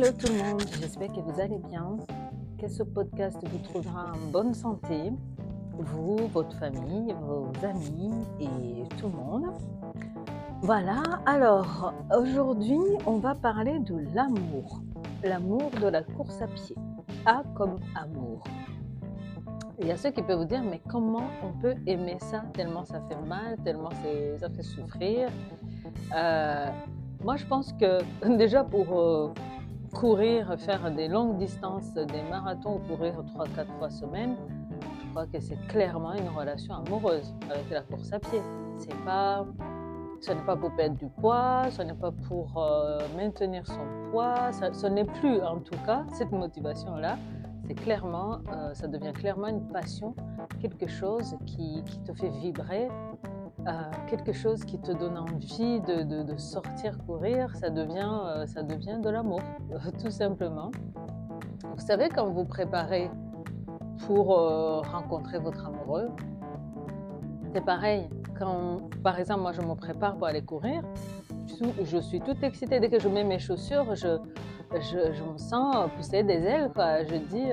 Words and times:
Hello 0.00 0.12
tout 0.12 0.32
le 0.32 0.38
monde, 0.38 0.62
j'espère 0.80 1.08
que 1.08 1.20
vous 1.20 1.38
allez 1.38 1.58
bien, 1.68 1.98
que 2.58 2.68
ce 2.68 2.82
podcast 2.82 3.36
vous 3.42 3.58
trouvera 3.58 4.12
en 4.14 4.30
bonne 4.30 4.54
santé, 4.54 5.12
vous, 5.74 6.16
votre 6.28 6.56
famille, 6.56 7.14
vos 7.20 7.52
amis 7.62 8.24
et 8.40 8.88
tout 8.96 9.08
le 9.08 9.16
monde. 9.18 9.52
Voilà, 10.62 11.02
alors 11.26 11.92
aujourd'hui 12.18 12.80
on 13.04 13.18
va 13.18 13.34
parler 13.34 13.78
de 13.80 14.02
l'amour, 14.14 14.80
l'amour 15.22 15.70
de 15.82 15.88
la 15.88 16.02
course 16.02 16.40
à 16.40 16.46
pied. 16.46 16.76
A 17.26 17.42
comme 17.54 17.76
amour. 17.94 18.42
Il 19.80 19.86
y 19.86 19.90
a 19.90 19.98
ceux 19.98 20.12
qui 20.12 20.22
peuvent 20.22 20.38
vous 20.38 20.46
dire, 20.46 20.62
mais 20.62 20.80
comment 20.88 21.28
on 21.42 21.52
peut 21.60 21.74
aimer 21.86 22.16
ça? 22.20 22.42
Tellement 22.54 22.86
ça 22.86 23.02
fait 23.06 23.20
mal, 23.26 23.58
tellement 23.64 23.90
ça 24.38 24.48
fait 24.48 24.62
souffrir. 24.62 25.28
Euh, 26.16 26.70
moi, 27.22 27.36
je 27.36 27.44
pense 27.44 27.74
que 27.74 27.98
déjà 28.38 28.64
pour 28.64 28.98
euh, 28.98 29.28
courir, 29.92 30.54
faire 30.58 30.90
des 30.90 31.08
longues 31.08 31.38
distances, 31.38 31.92
des 31.94 32.22
marathons, 32.28 32.80
courir 32.88 33.14
3-4 33.36 33.66
fois 33.78 33.90
semaine, 33.90 34.36
je 35.10 35.10
crois 35.10 35.26
que 35.26 35.40
c'est 35.40 35.58
clairement 35.66 36.12
une 36.14 36.28
relation 36.28 36.74
amoureuse 36.74 37.34
avec 37.50 37.68
la 37.70 37.82
course 37.82 38.12
à 38.12 38.20
pied. 38.20 38.40
C'est 38.78 38.96
pas, 39.04 39.44
ce 40.20 40.32
n'est 40.32 40.44
pas 40.44 40.56
pour 40.56 40.74
perdre 40.76 40.96
du 40.96 41.08
poids, 41.08 41.64
ce 41.70 41.82
n'est 41.82 41.94
pas 41.94 42.12
pour 42.28 42.56
euh, 42.56 43.00
maintenir 43.16 43.66
son 43.66 44.10
poids, 44.10 44.52
ce 44.52 44.86
n'est 44.86 45.04
plus 45.04 45.40
en 45.42 45.58
tout 45.58 45.78
cas 45.84 46.04
cette 46.12 46.30
motivation-là. 46.30 47.18
C'est 47.66 47.74
clairement, 47.74 48.38
euh, 48.52 48.74
ça 48.74 48.88
devient 48.88 49.12
clairement 49.12 49.48
une 49.48 49.66
passion, 49.68 50.14
quelque 50.60 50.88
chose 50.88 51.36
qui 51.46 51.84
te 52.04 52.12
fait 52.12 52.30
vibrer, 52.30 52.88
euh, 53.66 53.72
quelque 54.08 54.32
chose 54.32 54.64
qui 54.64 54.78
te 54.80 54.90
donne 54.90 55.18
envie 55.18 55.80
de, 55.80 56.36
sortir 56.38 56.96
courir, 57.04 57.54
ça 57.56 57.68
devient, 57.68 58.10
euh, 58.24 58.46
ça 58.46 58.62
devient 58.62 58.98
de 59.02 59.10
l'amour, 59.10 59.40
tout 60.02 60.10
simplement. 60.10 60.70
Vous 61.76 61.86
savez, 61.86 62.08
quand 62.08 62.30
vous 62.30 62.46
préparez 62.46 63.10
pour 64.06 64.38
euh, 64.38 64.80
rencontrer 64.80 65.38
votre 65.38 65.66
amoureux, 65.66 66.08
c'est 67.52 67.64
pareil. 67.64 68.08
Quand, 68.38 68.78
par 69.02 69.18
exemple, 69.18 69.42
moi, 69.42 69.52
je 69.52 69.60
me 69.60 69.74
prépare 69.74 70.16
pour 70.16 70.26
aller 70.26 70.42
courir, 70.42 70.82
je 71.82 71.98
suis 71.98 72.20
toute 72.20 72.42
excitée. 72.42 72.80
Dès 72.80 72.88
que 72.88 72.98
je 72.98 73.08
mets 73.08 73.24
mes 73.24 73.38
chaussures, 73.38 73.94
je, 73.94 74.16
je, 74.72 75.22
me 75.22 75.36
sens 75.36 75.90
pousser 75.96 76.22
des 76.22 76.44
ailes. 76.46 76.70
Je 76.76 77.16
dis, 77.16 77.50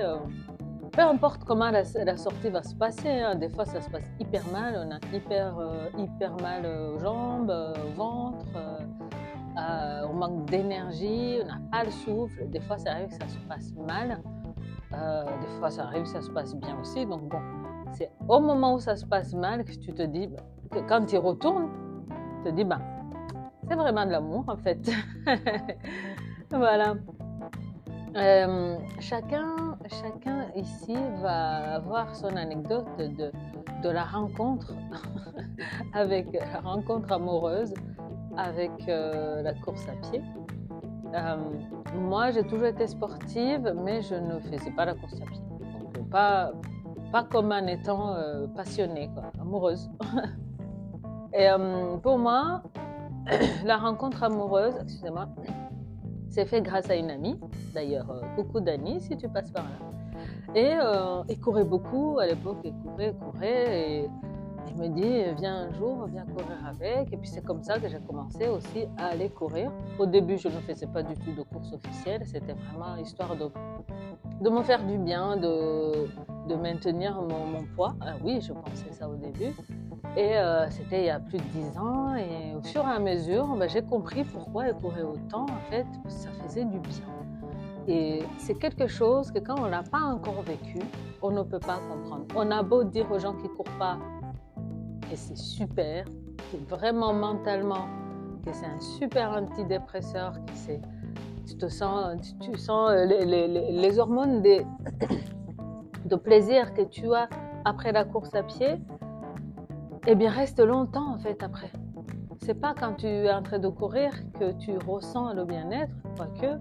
peu 0.98 1.04
importe 1.04 1.44
comment 1.44 1.70
la, 1.70 1.84
sortie 2.16 2.48
va 2.48 2.60
se 2.64 2.74
passer, 2.74 3.08
hein. 3.08 3.36
des 3.36 3.48
fois 3.48 3.64
ça 3.64 3.80
se 3.80 3.88
passe 3.88 4.10
hyper 4.18 4.42
mal, 4.50 4.74
on 4.84 4.90
a 4.90 5.16
hyper, 5.16 5.56
euh, 5.56 5.86
hyper 5.96 6.34
mal 6.42 6.66
aux 6.66 6.98
jambes, 6.98 7.50
euh, 7.50 7.72
au 7.86 7.92
ventre, 7.94 8.46
euh, 8.56 10.06
on 10.10 10.14
manque 10.14 10.46
d'énergie, 10.46 11.38
on 11.40 11.46
n'a 11.46 11.60
pas 11.70 11.84
le 11.84 11.92
souffle, 11.92 12.50
des 12.50 12.58
fois 12.58 12.78
ça 12.78 12.90
arrive 12.94 13.10
que 13.10 13.14
ça 13.14 13.28
se 13.28 13.38
passe 13.48 13.72
mal, 13.86 14.20
des 14.90 15.58
fois 15.60 15.70
ça 15.70 15.84
arrive 15.84 16.02
que 16.02 16.08
ça 16.08 16.20
se 16.20 16.30
passe 16.30 16.56
bien 16.56 16.76
aussi. 16.80 17.06
Donc 17.06 17.28
bon, 17.28 17.42
c'est 17.92 18.10
au 18.26 18.40
moment 18.40 18.74
où 18.74 18.80
ça 18.80 18.96
se 18.96 19.06
passe 19.06 19.34
mal 19.34 19.64
que 19.64 19.74
tu 19.78 19.94
te 19.94 20.02
dis, 20.02 20.26
bah, 20.26 20.42
que 20.72 20.80
quand 20.80 21.06
tu 21.06 21.16
retournes, 21.16 21.68
tu 22.42 22.50
te 22.50 22.56
dis, 22.56 22.64
bah, 22.64 22.80
c'est 23.68 23.76
vraiment 23.76 24.04
de 24.04 24.10
l'amour 24.10 24.46
en 24.48 24.56
fait. 24.56 24.90
voilà. 26.50 26.96
Euh, 28.16 28.78
chacun, 29.00 29.76
chacun 29.88 30.46
ici 30.56 30.96
va 31.20 31.74
avoir 31.74 32.14
son 32.16 32.34
anecdote 32.36 32.86
de, 32.96 33.88
la 33.88 34.04
rencontre 34.04 34.74
avec 35.92 36.32
la 36.32 36.60
rencontre 36.60 37.12
amoureuse 37.12 37.72
avec 38.36 38.70
euh, 38.88 39.42
la 39.42 39.54
course 39.54 39.86
à 39.88 39.92
pied. 40.08 40.22
Euh, 41.14 41.36
moi, 41.94 42.30
j'ai 42.30 42.42
toujours 42.44 42.66
été 42.66 42.86
sportive, 42.86 43.74
mais 43.84 44.02
je 44.02 44.14
ne 44.14 44.38
faisais 44.40 44.70
pas 44.70 44.84
la 44.84 44.94
course 44.94 45.20
à 45.20 45.26
pied. 45.26 46.02
Pas, 46.10 46.52
pas 47.12 47.24
comme 47.24 47.52
en 47.52 47.66
étant 47.66 48.14
passionnée, 48.54 49.10
amoureuse. 49.40 49.90
Et 51.34 51.48
pour 52.02 52.18
moi, 52.18 52.62
la 53.64 53.76
rencontre 53.76 54.22
amoureuse, 54.22 54.74
excusez-moi, 54.82 55.28
c'est 56.38 56.46
fait 56.46 56.62
grâce 56.62 56.88
à 56.88 56.94
une 56.94 57.10
amie, 57.10 57.36
d'ailleurs, 57.74 58.08
euh, 58.12 58.20
coucou 58.36 58.60
Dani 58.60 59.00
si 59.00 59.16
tu 59.16 59.28
passes 59.28 59.50
par 59.50 59.64
là. 59.64 59.70
Et 60.54 60.72
euh, 60.80 61.24
il 61.28 61.40
courait 61.40 61.64
beaucoup, 61.64 62.20
à 62.20 62.26
l'époque 62.26 62.58
il 62.62 62.72
courait, 62.74 63.12
courait, 63.12 63.80
et 63.80 64.10
il 64.68 64.76
me 64.80 64.86
dit 64.86 65.34
viens 65.36 65.62
un 65.66 65.72
jour, 65.72 66.06
viens 66.06 66.24
courir 66.26 66.58
avec. 66.64 67.12
Et 67.12 67.16
puis 67.16 67.28
c'est 67.28 67.44
comme 67.44 67.64
ça 67.64 67.80
que 67.80 67.88
j'ai 67.88 67.98
commencé 68.06 68.46
aussi 68.46 68.86
à 68.98 69.06
aller 69.06 69.30
courir. 69.30 69.72
Au 69.98 70.06
début, 70.06 70.38
je 70.38 70.46
ne 70.46 70.60
faisais 70.60 70.86
pas 70.86 71.02
du 71.02 71.14
tout 71.16 71.32
de 71.32 71.42
course 71.42 71.72
officielle, 71.72 72.24
c'était 72.24 72.54
vraiment 72.54 72.94
histoire 72.98 73.34
de, 73.34 73.50
de 74.40 74.48
me 74.48 74.62
faire 74.62 74.86
du 74.86 74.96
bien, 74.96 75.36
de, 75.36 76.06
de 76.48 76.54
maintenir 76.54 77.20
mon, 77.20 77.46
mon 77.46 77.64
poids. 77.74 77.96
Ah 78.00 78.14
oui, 78.22 78.40
je 78.40 78.52
pensais 78.52 78.92
ça 78.92 79.08
au 79.08 79.16
début. 79.16 79.52
Et 80.16 80.36
euh, 80.36 80.68
c'était 80.70 81.02
il 81.02 81.06
y 81.06 81.10
a 81.10 81.20
plus 81.20 81.38
de 81.38 81.44
10 81.44 81.78
ans. 81.78 82.14
Et 82.16 82.54
au 82.56 82.62
fur 82.62 82.82
et 82.82 82.90
à 82.90 82.98
mesure, 82.98 83.46
ben, 83.56 83.68
j'ai 83.68 83.82
compris 83.82 84.24
pourquoi 84.24 84.66
elle 84.66 84.74
courait 84.74 85.02
autant. 85.02 85.44
En 85.44 85.70
fait, 85.70 85.86
ça 86.08 86.30
faisait 86.42 86.64
du 86.64 86.78
bien. 86.78 87.18
Et 87.86 88.22
c'est 88.36 88.54
quelque 88.54 88.86
chose 88.86 89.30
que 89.30 89.38
quand 89.38 89.58
on 89.58 89.68
n'a 89.68 89.82
pas 89.82 90.00
encore 90.00 90.42
vécu, 90.42 90.78
on 91.22 91.30
ne 91.30 91.42
peut 91.42 91.58
pas 91.58 91.78
comprendre. 91.88 92.26
On 92.36 92.50
a 92.50 92.62
beau 92.62 92.84
dire 92.84 93.10
aux 93.10 93.18
gens 93.18 93.34
qui 93.34 93.44
ne 93.44 93.48
courent 93.48 93.78
pas 93.78 93.98
que 95.08 95.16
c'est 95.16 95.38
super, 95.38 96.04
que 96.04 96.56
vraiment 96.68 97.14
mentalement, 97.14 97.86
que 98.44 98.52
c'est 98.52 98.66
un 98.66 98.80
super 98.80 99.30
antidépresseur, 99.30 100.34
que 100.44 100.52
c'est, 100.54 100.80
tu 101.46 101.56
te 101.56 101.68
sens, 101.68 102.16
tu, 102.40 102.58
sens 102.58 102.90
euh, 102.90 103.06
les, 103.06 103.48
les 103.72 103.98
hormones 103.98 104.42
de 106.04 106.16
plaisir 106.16 106.74
que 106.74 106.82
tu 106.82 107.14
as 107.14 107.28
après 107.64 107.92
la 107.92 108.04
course 108.04 108.34
à 108.34 108.42
pied, 108.42 108.78
eh 110.10 110.14
bien, 110.14 110.30
reste 110.30 110.58
longtemps 110.60 111.12
en 111.12 111.18
fait 111.18 111.42
après. 111.42 111.70
C'est 112.40 112.54
pas 112.54 112.72
quand 112.72 112.94
tu 112.94 113.06
es 113.06 113.30
en 113.30 113.42
train 113.42 113.58
de 113.58 113.68
courir 113.68 114.10
que 114.40 114.52
tu 114.52 114.78
ressens 114.78 115.34
le 115.34 115.44
bien-être, 115.44 115.92
quoique, 116.16 116.58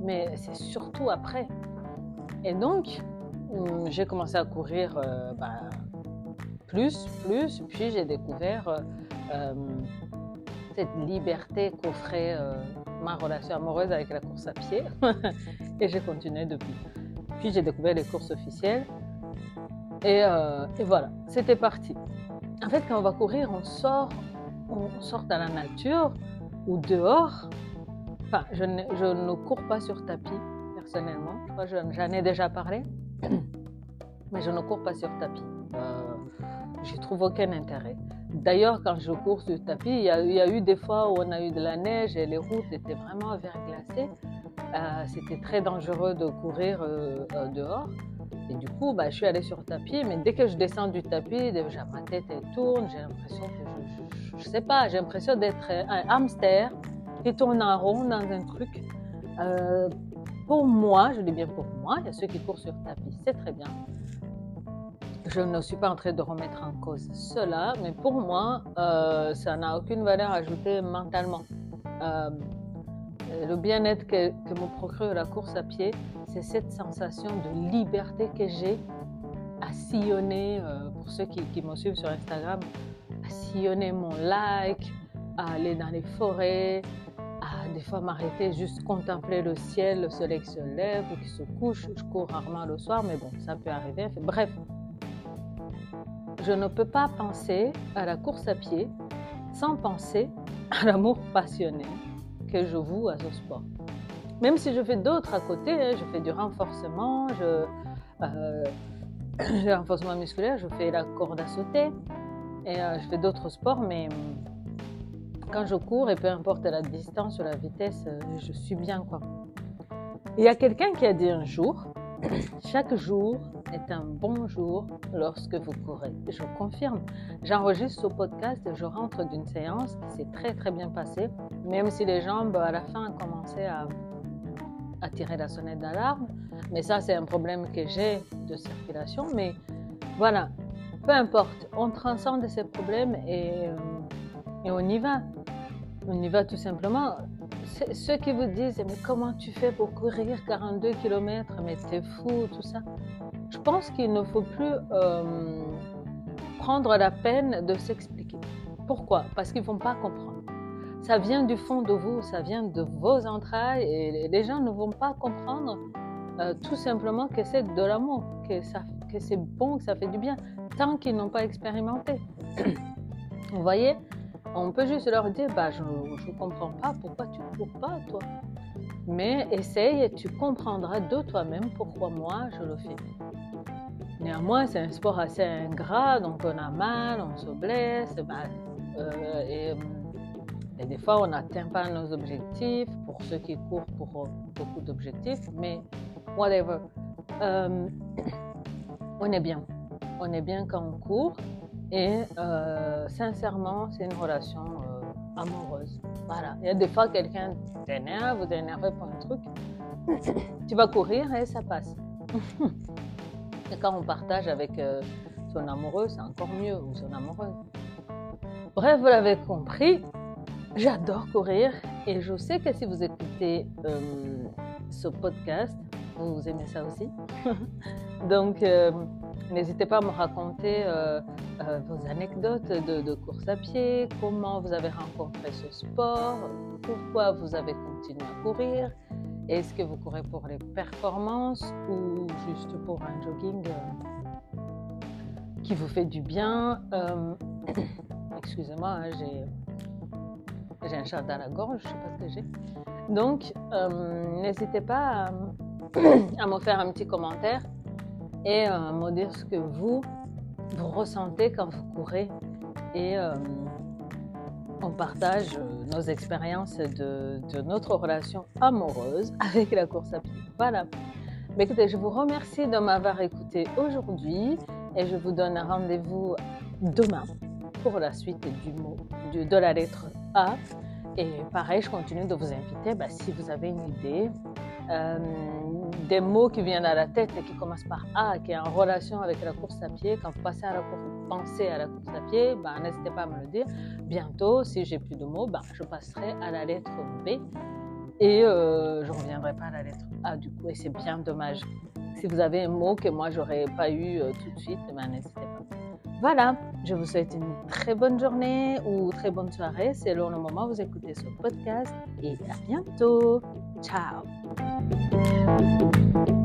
mais 0.00 0.34
c'est 0.36 0.54
surtout 0.54 1.10
après. 1.10 1.46
Et 2.42 2.54
donc, 2.54 3.02
hum, 3.52 3.90
j'ai 3.90 4.06
commencé 4.06 4.36
à 4.36 4.46
courir 4.46 4.96
euh, 4.96 5.34
bah, 5.34 5.68
plus, 6.68 7.06
plus, 7.22 7.60
puis 7.68 7.90
j'ai 7.90 8.06
découvert 8.06 8.66
euh, 9.34 9.54
cette 10.74 10.96
liberté 11.06 11.74
qu'offrait 11.82 12.34
euh, 12.38 12.54
ma 13.04 13.16
relation 13.16 13.56
amoureuse 13.56 13.92
avec 13.92 14.08
la 14.08 14.20
course 14.20 14.46
à 14.46 14.54
pied, 14.54 14.84
et 15.80 15.88
j'ai 15.88 16.00
continué 16.00 16.46
depuis. 16.46 16.74
Puis 17.40 17.52
j'ai 17.52 17.60
découvert 17.60 17.92
les 17.92 18.04
courses 18.04 18.30
officielles, 18.30 18.86
et 20.02 20.24
voilà, 20.82 21.10
c'était 21.28 21.56
parti 21.56 21.94
en 22.64 22.68
fait, 22.68 22.82
quand 22.88 22.98
on 22.98 23.02
va 23.02 23.12
courir, 23.12 23.50
on 23.52 23.62
sort, 23.62 24.08
on 24.68 25.00
sort 25.00 25.24
dans 25.24 25.38
la 25.38 25.48
nature 25.48 26.12
ou 26.66 26.78
dehors. 26.78 27.48
Enfin, 28.22 28.44
je 28.52 28.64
ne, 28.64 28.82
je 28.94 29.04
ne 29.04 29.32
cours 29.32 29.66
pas 29.68 29.80
sur 29.80 30.04
tapis, 30.06 30.38
personnellement. 30.74 31.34
Je 31.46 31.52
crois 31.52 31.66
j'en 31.66 32.08
ai 32.10 32.22
déjà 32.22 32.48
parlé. 32.48 32.84
Mais 34.32 34.42
je 34.42 34.50
ne 34.50 34.60
cours 34.60 34.82
pas 34.82 34.94
sur 34.94 35.08
tapis. 35.18 35.42
Euh, 35.74 36.14
je 36.84 36.96
trouve 36.96 37.22
aucun 37.22 37.50
intérêt. 37.52 37.96
D'ailleurs, 38.32 38.80
quand 38.84 38.96
je 39.00 39.10
cours 39.12 39.40
sur 39.40 39.62
tapis, 39.64 39.90
il 39.90 40.02
y, 40.02 40.10
a, 40.10 40.20
il 40.20 40.32
y, 40.32 40.40
a, 40.40 40.48
eu 40.48 40.60
des 40.60 40.76
fois 40.76 41.10
où 41.10 41.16
on 41.18 41.32
a 41.32 41.42
eu 41.42 41.50
de 41.50 41.60
la 41.60 41.76
neige 41.76 42.16
et 42.16 42.26
les 42.26 42.38
routes 42.38 42.72
étaient 42.72 42.94
vraiment 42.94 43.36
verglacées. 43.38 44.08
Euh, 44.74 45.04
C'était 45.06 45.40
très 45.40 45.60
dangereux 45.60 46.14
de 46.14 46.26
courir 46.26 46.80
euh, 46.82 47.26
euh 47.34 47.48
dehors. 47.48 47.88
Et 48.50 48.54
du 48.54 48.68
coup, 48.68 48.92
bah, 48.92 49.10
je 49.10 49.16
suis 49.16 49.26
allée 49.26 49.42
sur 49.42 49.58
le 49.58 49.64
tapis, 49.64 50.02
mais 50.04 50.16
dès 50.16 50.34
que 50.34 50.48
je 50.48 50.56
descends 50.56 50.88
du 50.88 51.02
tapis, 51.04 51.52
déjà 51.52 51.84
ma 51.84 52.02
tête 52.02 52.24
elle 52.28 52.42
tourne, 52.52 52.88
j'ai 52.90 52.98
l'impression 52.98 53.46
que 53.46 54.38
je, 54.38 54.38
je, 54.38 54.48
sais 54.48 54.60
pas, 54.60 54.88
j'ai 54.88 54.98
l'impression 54.98 55.36
d'être 55.36 55.70
un 55.70 56.02
hamster 56.08 56.70
qui 57.22 57.34
tourne 57.34 57.62
en 57.62 57.78
rond 57.78 58.04
dans 58.04 58.28
un 58.28 58.40
truc. 58.40 58.68
Euh, 59.38 59.88
pour 60.48 60.66
moi, 60.66 61.12
je 61.14 61.20
dis 61.20 61.30
bien 61.30 61.46
pour 61.46 61.64
moi, 61.80 61.98
il 62.00 62.06
y 62.06 62.08
a 62.08 62.12
ceux 62.12 62.26
qui 62.26 62.40
courent 62.40 62.58
sur 62.58 62.72
le 62.72 62.84
tapis, 62.84 63.16
c'est 63.24 63.34
très 63.34 63.52
bien. 63.52 63.68
Je 65.26 65.40
ne 65.40 65.60
suis 65.60 65.76
pas 65.76 65.90
en 65.90 65.94
train 65.94 66.12
de 66.12 66.22
remettre 66.22 66.60
en 66.64 66.72
cause 66.80 67.08
cela, 67.12 67.74
mais 67.80 67.92
pour 67.92 68.14
moi, 68.14 68.64
euh, 68.78 69.32
ça 69.34 69.56
n'a 69.56 69.78
aucune 69.78 70.02
valeur 70.02 70.32
ajoutée 70.32 70.80
mentalement. 70.80 71.42
Euh, 72.02 72.30
le 73.46 73.56
bien-être 73.56 74.06
que, 74.06 74.30
me 74.30 74.78
procure 74.78 75.14
la 75.14 75.24
course 75.24 75.54
à 75.56 75.62
pied, 75.62 75.92
c'est 76.28 76.42
cette 76.42 76.72
sensation 76.72 77.30
de 77.30 77.70
liberté 77.70 78.28
que 78.36 78.48
j'ai 78.48 78.78
à 79.60 79.72
sillonner, 79.72 80.58
euh, 80.60 80.90
pour 80.90 81.10
ceux 81.10 81.26
qui, 81.26 81.62
me 81.62 81.74
suivent 81.76 81.96
sur 81.96 82.08
Instagram, 82.08 82.60
à 83.24 83.28
sillonner 83.28 83.92
mon 83.92 84.14
like, 84.20 84.92
à 85.36 85.52
aller 85.52 85.74
dans 85.74 85.88
les 85.88 86.02
forêts, 86.18 86.82
à 87.40 87.68
des 87.74 87.80
fois 87.80 88.00
m'arrêter 88.00 88.52
juste 88.52 88.82
contempler 88.84 89.42
le 89.42 89.54
ciel, 89.54 90.02
le 90.02 90.10
soleil 90.10 90.40
qui 90.40 90.50
se 90.50 90.60
lève 90.60 91.04
ou 91.12 91.16
qui 91.22 91.28
se 91.28 91.42
couche. 91.58 91.86
Je 91.96 92.02
cours 92.04 92.28
rarement 92.28 92.64
le 92.64 92.78
soir, 92.78 93.02
mais 93.02 93.16
bon, 93.16 93.30
ça 93.40 93.56
peut 93.56 93.70
arriver. 93.70 94.08
Bref, 94.20 94.50
je 96.42 96.52
ne 96.52 96.68
peux 96.68 96.86
pas 96.86 97.10
penser 97.16 97.72
à 97.94 98.06
la 98.06 98.16
course 98.16 98.48
à 98.48 98.54
pied 98.54 98.88
sans 99.52 99.76
penser 99.76 100.30
à 100.70 100.86
l'amour 100.86 101.18
passionné 101.32 101.84
que 102.50 102.66
je 102.66 102.76
voue 102.76 103.08
à 103.08 103.16
ce 103.18 103.30
sport. 103.30 103.62
Même 104.42 104.56
si 104.56 104.72
je 104.72 104.82
fais 104.82 104.96
d'autres 104.96 105.34
à 105.34 105.40
côté, 105.40 105.72
hein, 105.72 105.92
je 105.92 106.04
fais 106.12 106.20
du 106.20 106.30
renforcement, 106.30 107.28
je, 107.38 107.64
euh, 108.22 108.64
le 109.38 109.74
renforcement 109.74 110.16
musculaire, 110.16 110.58
je 110.58 110.68
fais 110.78 110.90
la 110.90 111.04
corde 111.04 111.40
à 111.40 111.46
sauter 111.46 111.90
et 112.64 112.80
euh, 112.80 112.98
je 112.98 113.08
fais 113.08 113.18
d'autres 113.18 113.48
sports, 113.48 113.80
mais 113.80 114.08
quand 115.52 115.66
je 115.66 115.74
cours, 115.74 116.10
et 116.10 116.14
peu 116.14 116.28
importe 116.28 116.64
la 116.64 116.80
distance 116.82 117.38
ou 117.38 117.42
la 117.42 117.56
vitesse, 117.56 118.04
euh, 118.06 118.20
je 118.38 118.52
suis 118.52 118.76
bien. 118.76 119.04
quoi. 119.08 119.20
Il 120.38 120.44
y 120.44 120.48
a 120.48 120.54
quelqu'un 120.54 120.92
qui 120.92 121.06
a 121.06 121.12
dit 121.12 121.28
un 121.28 121.44
jour, 121.44 121.92
chaque 122.66 122.94
jour 122.94 123.36
est 123.72 123.92
un 123.92 124.04
bon 124.04 124.46
jour 124.48 124.86
lorsque 125.12 125.54
vous 125.54 125.72
courez. 125.84 126.12
Je 126.28 126.42
confirme. 126.58 127.00
J'enregistre 127.42 128.02
ce 128.02 128.06
podcast 128.06 128.60
et 128.66 128.74
je 128.74 128.84
rentre 128.84 129.24
d'une 129.28 129.46
séance 129.46 129.96
qui 129.96 130.16
s'est 130.16 130.28
très 130.32 130.54
très 130.54 130.70
bien 130.70 130.88
passée, 130.88 131.28
même 131.64 131.90
si 131.90 132.04
les 132.04 132.20
jambes 132.20 132.56
à 132.56 132.72
la 132.72 132.82
fin 132.82 133.10
ont 133.10 133.18
commencé 133.18 133.64
à, 133.64 133.86
à 135.02 135.08
tirer 135.08 135.36
la 135.36 135.48
sonnette 135.48 135.78
d'alarme. 135.78 136.26
Mais 136.72 136.82
ça, 136.82 137.00
c'est 137.00 137.14
un 137.14 137.24
problème 137.24 137.70
que 137.72 137.86
j'ai 137.86 138.22
de 138.46 138.56
circulation. 138.56 139.26
Mais 139.34 139.54
voilà, 140.18 140.48
peu 141.04 141.12
importe, 141.12 141.68
on 141.76 141.90
transcende 141.90 142.46
ces 142.48 142.64
problèmes 142.64 143.16
et, 143.26 143.68
euh, 143.68 143.76
on 144.64 144.86
y 144.88 144.98
va. 144.98 145.22
On 146.06 146.22
y 146.22 146.28
va 146.28 146.44
tout 146.44 146.56
simplement. 146.56 147.16
Ceux 147.92 148.16
qui 148.16 148.32
vous 148.32 148.46
disent, 148.46 148.82
mais 148.86 148.96
comment 149.04 149.32
tu 149.34 149.52
fais 149.52 149.72
pour 149.72 149.92
courir 149.94 150.44
42 150.46 150.92
km, 151.02 151.54
mais 151.64 151.76
t'es 151.88 152.02
fou, 152.02 152.46
tout 152.52 152.62
ça. 152.62 152.80
Je 153.50 153.58
pense 153.58 153.90
qu'il 153.90 154.12
ne 154.12 154.22
faut 154.22 154.42
plus 154.42 154.72
euh, 154.92 155.62
prendre 156.58 156.96
la 156.96 157.10
peine 157.10 157.66
de 157.66 157.74
s'expliquer. 157.74 158.38
Pourquoi? 158.86 159.24
Parce 159.34 159.52
qu'ils 159.52 159.62
ne 159.62 159.66
vont 159.66 159.78
pas 159.78 159.94
comprendre. 159.94 160.42
Ça 161.02 161.18
vient 161.18 161.42
du 161.42 161.56
fond 161.56 161.82
de 161.82 161.92
vous, 161.92 162.22
ça 162.22 162.42
vient 162.42 162.62
de 162.62 162.82
vos 162.82 163.26
entrailles 163.26 163.82
et 163.82 164.28
les 164.28 164.44
gens 164.44 164.60
ne 164.60 164.70
vont 164.70 164.90
pas 164.90 165.14
comprendre 165.18 165.78
euh, 166.38 166.54
tout 166.62 166.76
simplement 166.76 167.26
que 167.28 167.42
c'est 167.42 167.62
de 167.62 167.82
l'amour, 167.82 168.24
que, 168.48 168.60
c'est 169.18 169.36
bon, 169.36 169.78
que 169.78 169.84
ça 169.84 169.96
fait 169.96 170.06
du 170.08 170.18
bien, 170.18 170.36
tant 170.78 170.96
qu'ils 170.96 171.16
n'ont 171.16 171.28
pas 171.28 171.44
expérimenté. 171.44 172.20
vous 173.52 173.62
voyez? 173.62 173.96
On 174.54 174.72
peut 174.72 174.86
juste 174.86 175.08
leur 175.10 175.30
dire, 175.30 175.48
bah, 175.54 175.70
je 175.70 175.82
ne 175.82 176.32
comprends 176.38 176.70
pas 176.70 176.94
pourquoi 177.00 177.26
tu 177.26 177.40
ne 177.40 177.56
cours 177.56 177.80
pas, 177.80 177.98
toi. 178.08 178.20
Mais 179.06 179.46
essaye 179.50 180.12
tu 180.14 180.28
comprendras 180.28 181.00
de 181.00 181.22
toi-même 181.22 181.70
pourquoi 181.76 182.10
moi 182.10 182.48
je 182.52 182.64
le 182.64 182.76
fais. 182.76 182.96
Néanmoins, 184.20 184.66
c'est 184.66 184.80
un 184.80 184.90
sport 184.90 185.18
assez 185.18 185.42
ingrat, 185.42 186.20
donc 186.20 186.42
on 186.44 186.58
a 186.58 186.70
mal, 186.70 187.22
on 187.22 187.36
se 187.38 187.50
blesse, 187.50 188.14
bah, 188.16 188.44
euh, 188.98 189.74
et, 190.78 190.84
des 190.84 190.98
fois 190.98 191.22
on 191.22 191.26
n'atteint 191.28 191.68
pas 191.68 191.88
nos 191.88 192.12
objectifs, 192.12 192.88
pour 193.06 193.20
ceux 193.22 193.38
qui 193.38 193.56
courent 193.68 193.86
pour 193.96 194.28
beaucoup 194.54 194.80
d'objectifs, 194.80 195.48
mais 195.54 195.80
whatever. 196.36 196.78
Euh, 197.40 197.88
on 199.20 199.32
est 199.32 199.40
bien. 199.40 199.62
On 200.20 200.32
est 200.32 200.42
bien 200.42 200.66
quand 200.66 200.82
on 200.82 200.98
court. 200.98 201.32
Et 201.92 202.22
euh, 202.38 203.08
sincèrement, 203.08 203.90
c'est 203.90 204.04
une 204.04 204.14
relation 204.14 204.64
amoureuse. 205.36 206.00
Voilà. 206.26 206.56
Il 206.60 206.66
y 206.66 206.70
a 206.70 206.74
des 206.74 206.88
fois, 206.88 207.08
quelqu'un 207.08 207.54
t'énerve, 207.86 208.44
vous 208.44 208.52
énervé 208.52 208.90
pour 208.92 209.08
un 209.08 209.18
truc. 209.18 209.40
tu 210.68 210.74
vas 210.74 210.88
courir 210.88 211.34
et 211.34 211.46
ça 211.46 211.62
passe. 211.62 211.96
quand 213.76 213.96
on 213.96 214.02
partage 214.02 214.48
avec 214.48 214.78
euh, 214.78 215.00
son 215.52 215.66
amoureux, 215.68 216.08
c'est 216.08 216.20
encore 216.20 216.48
mieux, 216.48 216.76
ou 216.76 216.94
son 216.94 217.12
amoureuse. 217.12 217.54
Bref, 218.74 219.00
vous 219.00 219.06
l'avez 219.06 219.36
compris, 219.36 220.02
j'adore 220.76 221.26
courir 221.32 221.72
et 222.06 222.20
je 222.20 222.36
sais 222.36 222.60
que 222.60 222.72
si 222.72 222.84
vous 222.84 223.02
écoutez 223.02 223.66
ce 224.90 225.08
podcast, 225.08 225.76
vous 226.16 226.48
aimez 226.48 226.66
ça 226.66 226.84
aussi. 226.84 227.08
Donc, 228.28 228.62
N'hésitez 229.50 229.84
pas 229.84 229.98
à 229.98 230.00
me 230.00 230.10
raconter 230.10 230.84
euh, 230.84 231.20
euh, 231.60 231.80
vos 231.88 232.06
anecdotes 232.06 232.68
de, 232.68 233.14
course 233.14 233.48
à 233.48 233.56
pied, 233.56 234.08
comment 234.20 234.60
vous 234.60 234.72
avez 234.72 234.90
rencontré 234.90 235.50
ce 235.50 235.68
sport, 235.72 236.38
pourquoi 236.82 237.32
vous 237.32 237.56
avez 237.56 237.72
continué 237.72 238.22
à 238.22 238.42
courir, 238.44 238.92
est-ce 239.48 239.74
que 239.74 239.82
vous 239.82 239.96
courez 239.96 240.22
pour 240.22 240.46
les 240.46 240.58
performances 240.58 241.72
ou 241.88 242.26
juste 242.46 242.76
pour 242.84 243.00
un 243.02 243.20
jogging 243.22 243.66
euh, 243.66 244.60
qui 245.62 245.74
vous 245.74 245.88
fait 245.88 246.04
du 246.04 246.20
bien. 246.20 246.80
Excusez-moi, 248.38 248.88
hein, 248.88 249.10
j'ai, 249.18 250.96
un 250.96 251.04
chat 251.04 251.22
dans 251.22 251.38
la 251.38 251.48
gorge, 251.48 251.80
je 251.82 251.88
ne 251.88 251.92
sais 251.92 251.98
pas 251.98 252.10
ce 252.12 252.22
que 252.22 252.28
j'ai. 252.28 252.44
Donc, 253.12 253.52
n'hésitez 254.40 254.80
pas 254.80 255.30
à 256.38 256.46
me 256.46 256.58
faire 256.60 256.80
un 256.80 256.90
petit 256.92 257.06
commentaire 257.06 257.60
et 258.44 258.68
euh, 258.68 258.92
me 258.92 259.10
dire 259.10 259.34
ce 259.34 259.44
que 259.44 259.56
vous, 259.56 260.02
vous 260.76 260.88
ressentez 260.88 261.52
quand 261.52 261.68
vous 261.68 261.82
courez. 261.94 262.28
Et 262.94 263.18
euh, 263.18 263.34
on 264.82 264.90
partage 264.90 265.56
euh, 265.56 265.84
nos 265.94 266.00
expériences 266.00 266.76
de, 266.76 267.40
notre 267.62 267.94
relation 267.94 268.44
amoureuse 268.60 269.32
avec 269.40 269.70
la 269.70 269.86
course 269.86 270.12
à 270.12 270.20
pied. 270.20 270.32
Voilà. 270.56 270.84
Mais 271.56 271.64
écoutez, 271.64 271.88
je 271.88 271.96
vous 271.96 272.10
remercie 272.10 272.66
de 272.66 272.78
m'avoir 272.78 273.20
écouté 273.20 273.66
aujourd'hui 273.76 274.56
et 274.96 275.06
je 275.06 275.16
vous 275.16 275.32
donne 275.32 275.58
rendez-vous 275.58 276.36
demain 276.80 277.24
pour 277.82 277.98
la 277.98 278.12
suite 278.12 278.40
du 278.62 278.72
mot, 278.72 278.96
de 279.32 279.56
la 279.56 279.72
lettre 279.72 280.06
A. 280.34 280.56
Et 281.16 281.28
pareil, 281.52 281.82
je 281.82 281.90
continue 281.90 282.24
de 282.24 282.34
vous 282.34 282.52
inviter, 282.52 282.94
bah, 282.94 283.08
si 283.08 283.32
vous 283.32 283.50
avez 283.50 283.68
une 283.68 283.88
idée, 283.88 284.30
euh, 284.90 285.18
des 286.10 286.20
mots 286.20 286.48
qui 286.48 286.60
viennent 286.60 286.84
à 286.84 286.94
la 286.94 287.06
tête 287.06 287.30
et 287.38 287.42
qui 287.42 287.54
commencent 287.54 287.84
par 287.84 288.04
A, 288.16 288.38
qui 288.40 288.50
est 288.50 288.58
en 288.58 288.70
relation 288.70 289.20
avec 289.20 289.40
la 289.44 289.52
course 289.52 289.80
à 289.80 289.88
pied, 289.88 290.18
quand 290.20 290.32
vous 290.34 290.48
à 290.48 290.72
la 290.72 290.82
course, 290.82 291.00
pensez 291.28 291.68
à 291.68 291.78
la 291.78 291.86
course 291.86 292.08
à 292.08 292.20
pied, 292.28 292.56
ben, 292.56 292.80
n'hésitez 292.82 293.10
pas 293.10 293.22
à 293.22 293.26
me 293.26 293.40
le 293.40 293.46
dire. 293.46 293.64
Bientôt, 294.02 294.64
si 294.64 294.84
j'ai 294.84 294.98
plus 294.98 295.16
de 295.16 295.24
mots, 295.24 295.46
ben, 295.46 295.60
je 295.72 295.84
passerai 295.84 296.32
à 296.42 296.50
la 296.50 296.64
lettre 296.64 296.90
B 297.24 297.38
et 298.18 298.42
euh, 298.44 299.04
je 299.04 299.12
ne 299.12 299.16
reviendrai 299.16 299.54
pas 299.54 299.66
à 299.66 299.70
la 299.70 299.82
lettre 299.84 300.04
A 300.24 300.36
du 300.36 300.50
coup, 300.50 300.68
et 300.68 300.74
c'est 300.74 300.90
bien 300.90 301.18
dommage. 301.18 301.60
Si 302.16 302.26
vous 302.26 302.40
avez 302.40 302.64
un 302.64 302.68
mot 302.68 302.96
que 302.96 303.08
moi, 303.08 303.30
j'aurais 303.30 303.66
pas 303.76 303.88
eu 303.88 304.20
euh, 304.20 304.32
tout 304.32 304.50
de 304.50 304.58
suite, 304.58 304.80
ben, 304.94 305.06
n'hésitez 305.06 305.40
pas. 305.40 305.76
Voilà, 306.20 306.56
je 306.84 306.94
vous 306.94 307.04
souhaite 307.04 307.32
une 307.34 307.54
très 307.68 307.94
bonne 307.94 308.18
journée 308.18 308.78
ou 308.84 309.10
très 309.12 309.30
bonne 309.30 309.52
soirée 309.52 309.94
selon 309.94 310.28
le 310.28 310.38
moment 310.38 310.64
où 310.66 310.70
vous 310.70 310.80
écoutez 310.80 311.14
ce 311.14 311.24
podcast 311.40 311.94
et 312.20 312.34
à 312.50 312.56
bientôt. 312.66 313.40
Ciao 313.80 314.39
Thank 314.60 316.28
you. 316.28 316.39